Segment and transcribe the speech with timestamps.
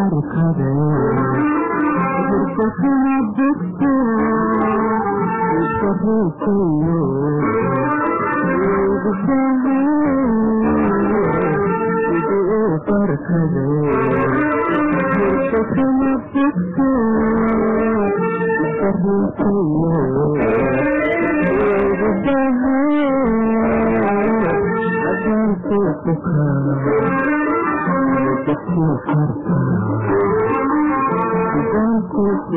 [0.00, 0.60] ارقد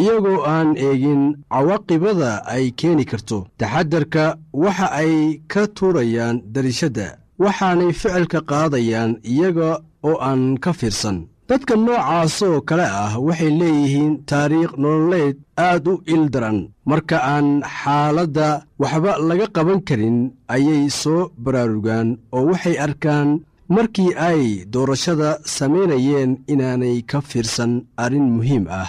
[0.00, 1.22] iyagoo aan eegin
[1.52, 3.38] cawaaqibada ay keeni karto.
[3.60, 4.24] Taxadarka
[4.62, 5.12] waxa ay
[5.52, 7.06] ka tuurayaan darishadda
[7.42, 9.70] waxaanay ficilka qaadayaan iyaga
[10.08, 11.18] oo aan ka fiirsan.
[11.48, 15.36] Dadka noocaasoo kale ah waxay leeyihiin taariikh nololeed
[15.66, 16.58] aad u ildaran.
[16.90, 17.48] Marka aan
[17.78, 18.48] xaaladda
[18.82, 20.18] waxba laga qaban karin
[20.54, 23.28] ayay soo baraarugaan oo waxay arkaan
[23.74, 24.42] markii ay
[24.72, 27.72] doorashada samaynayeen inaanay ka fiirsan
[28.04, 28.88] arrin muhiim ah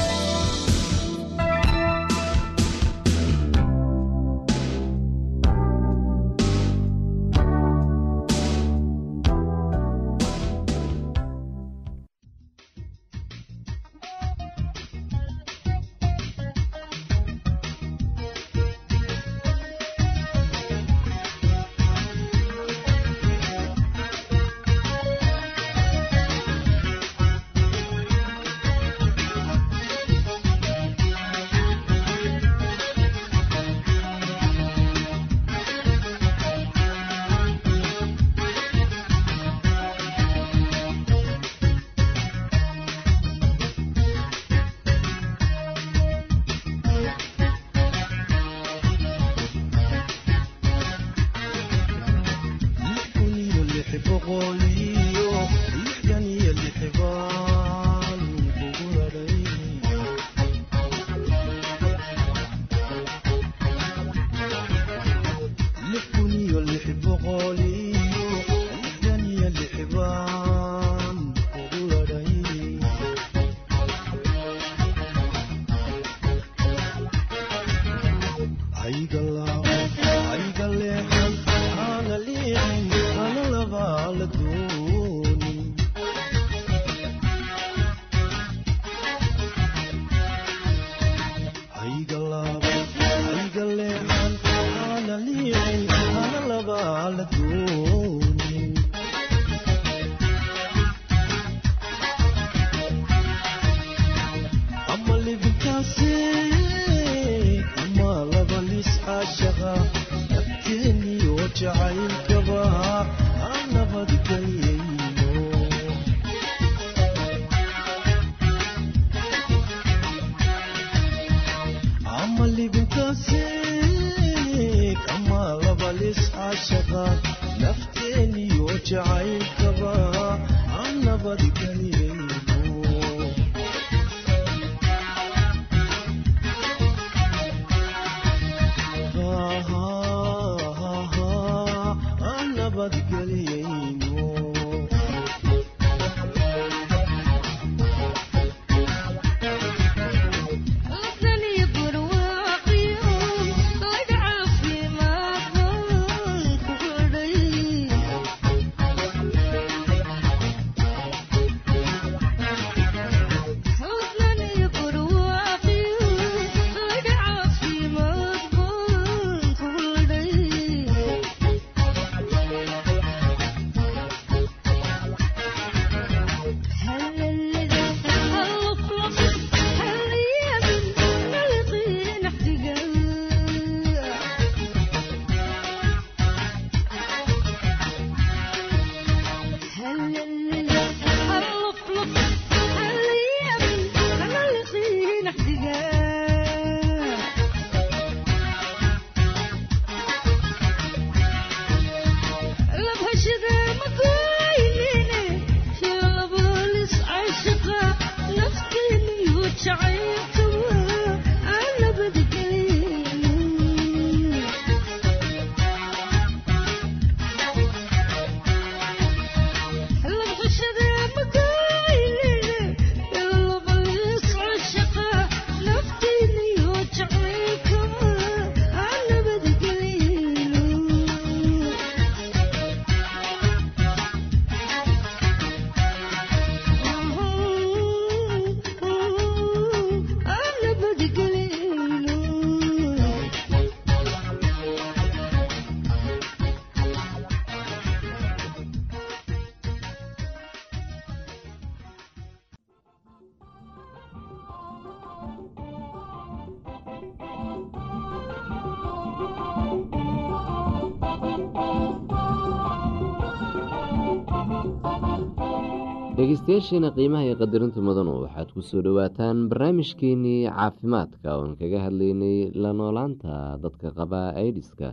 [266.45, 272.71] dhegeystayaasheena qiimaha iyo qadarinta mudanu waxaad ku soo dhowaataan barnaamijkeenii caafimaadka oon kaga hadlaynay la
[272.79, 273.33] noolaanta
[273.63, 274.87] dadka qaba aidiska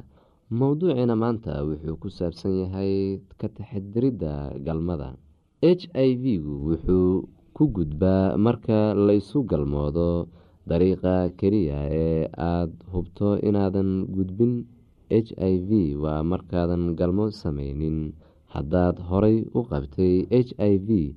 [0.61, 4.33] mowduuciina maanta wuxuu ku saabsan yahay ka taxadiridda
[4.67, 5.17] galmada.
[5.63, 10.29] H i v-gu wuxuu ku gudbaa marka laysu galmoodo
[10.69, 14.53] dariiqa keliya ee aada hubto inaadan gudbin.
[15.09, 18.13] H i v waa markaadan galmo sameynin
[18.55, 21.17] haddaad horay u qabtay h i v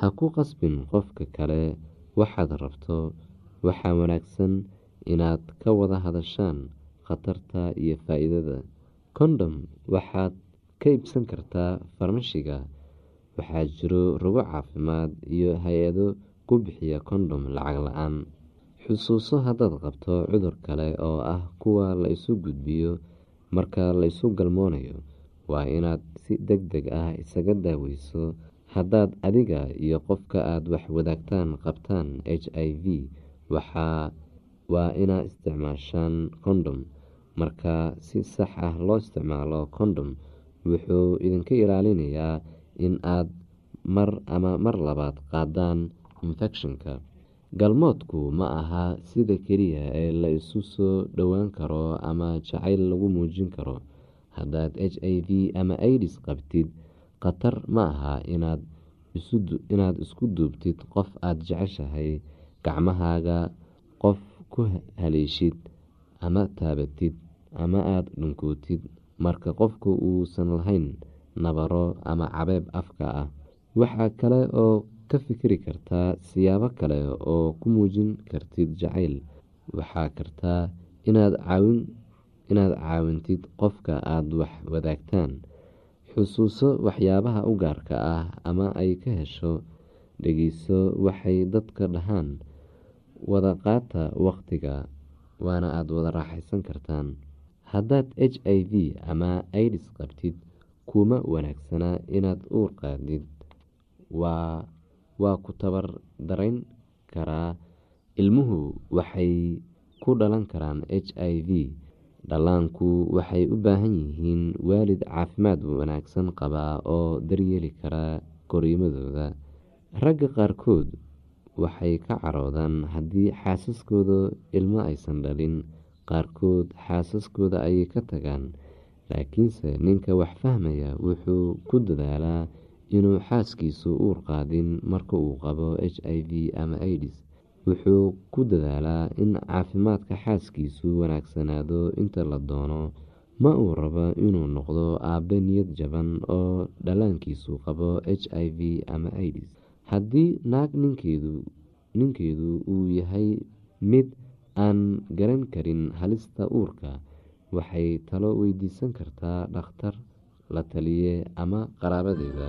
[0.00, 1.60] ha ku qasbin qofka kale
[2.20, 2.96] waxaad rabto
[3.66, 4.52] waxaa wanaagsan
[5.12, 6.58] inaad ka wada hadashaan
[7.06, 8.58] khatarta iyo faa-iidada.
[9.16, 9.54] Kondhom
[9.94, 10.32] waxaad
[10.80, 12.58] ka iibsan kartaa farmashiga
[13.36, 16.06] waxaa jiro rogo caafimaad iyo hay'ado
[16.48, 18.14] ku bixiya kondhom lacag la'aan.
[18.82, 22.92] Xusuuso haddaad qabto cudur kale oo ah kuwa la isu gudbiyo
[23.54, 24.96] marka la isu galmoonayo
[25.50, 28.22] waa inaad si deg deg ah isaga daaweyso
[28.76, 32.08] haddaad adiga iyo qofka aada wax wadaagtaan qabtaan
[32.42, 32.84] h i v
[34.72, 36.14] waa inaa isticmaashaan
[36.44, 36.78] kondhom
[37.40, 37.74] marka
[38.06, 40.10] si sax ah loo isticmaalo kondhom
[40.70, 42.34] wuxuu idinka ilaalinayaa
[42.86, 43.28] in aad
[43.96, 45.78] mar ama mar labaad qaadaan
[46.26, 46.92] infekshinka
[47.60, 53.48] galmoodku ma aha sida keliya ee la isu soo dhowaan karo ama jacayl lagu muujin
[53.56, 53.76] karo.
[54.36, 55.28] Haddaad h i v
[55.60, 56.68] ama idis qabtid
[57.22, 62.10] khatar ma aha inaad isku duubtid qof aada jeceshahay
[62.64, 63.38] gacmahaaga
[64.02, 64.20] qof
[64.52, 64.60] ku
[65.00, 65.56] haleeshid
[66.26, 67.14] ama taabatid
[67.62, 68.82] ama aada dhunkootid.
[69.24, 70.86] Marka qofku uusan lahayn
[71.42, 73.28] nabaro ama cabeeb afka ah
[73.80, 76.98] waxaa kale oo ka fikiri kartaa siyaabo kale
[77.32, 79.14] oo ku muujin kartid jacayl.
[79.76, 80.62] Waxaa kartaa
[81.08, 81.34] inaad
[82.76, 85.30] caawintid qofka aada wax wadaagtaan
[86.16, 89.52] xusuuso waxyaabaha u gaarka ah ama ay ka hesho
[90.22, 92.28] dhegeyso waxay dadka dhahaan
[93.30, 94.74] wada qaata waqtiga
[95.44, 97.06] waana aada wada raaxaysan kartaan.
[97.72, 98.72] Haddaad h i v
[99.12, 100.36] ama idis qabtid
[100.88, 103.24] kuma wanaagsana inaad uur qaadid.
[104.20, 105.86] Waa ku tabar
[106.28, 106.64] darayn
[107.12, 107.56] karaa.
[108.16, 108.58] Ilmuhu
[108.96, 109.60] waxay
[110.00, 111.50] ku dhalan karaan h i v
[112.28, 116.64] dhallaanku waxay u baahan yihiin waalid caafimaad wanaagsan qaba
[116.96, 118.04] oo daryeeli kara
[118.50, 119.26] koriimadooda
[120.02, 120.88] ragga qaarkood
[121.62, 124.18] waxay ka caroodaan haddii xaasaskooda
[124.58, 125.56] ilmo aysan dhalin
[126.08, 128.44] qaarkood xaasaskooda ayay ka tagaan.
[129.10, 132.42] Laakiinse ninka wax fahmaya wuxuu ku dadaalaa
[132.96, 136.30] inuu xaaskiisu uur qaadin marka uu qabo h i v
[136.62, 137.16] ama idis
[137.66, 142.82] wuxuu ku dadaalaa in caafimaadka xaaskiisu wanaagsanaado inta la doono.
[143.42, 147.88] Ma uu rabo inuu noqdo aabe niyad jaban oo dhallaankiisu qabo
[148.20, 148.60] h i v
[148.94, 149.48] ama idis
[149.90, 150.70] haddii naag
[151.98, 153.28] ninkeedu uu yahay
[153.90, 154.08] mid
[154.64, 154.80] aan
[155.18, 156.90] garan karin halista uurka
[157.56, 159.94] waxay talo weydiisan kartaa dhakhtar
[160.54, 162.48] la taliye ama qaraabadeeda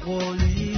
[0.00, 0.77] Thank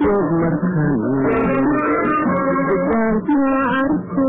[0.00, 0.98] Joog markan
[2.68, 3.42] didanka
[3.74, 4.28] arko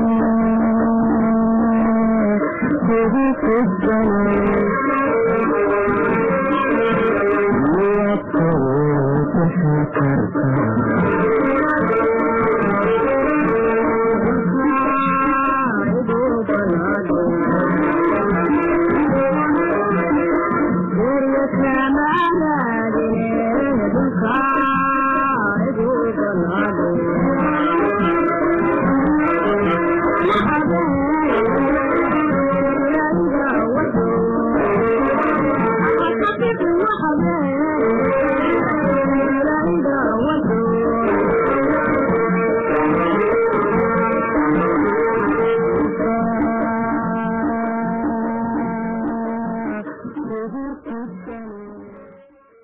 [2.91, 4.61] يحبه في الدنيا
[7.77, 9.63] ليطلع تحت
[9.95, 10.70] كربلاء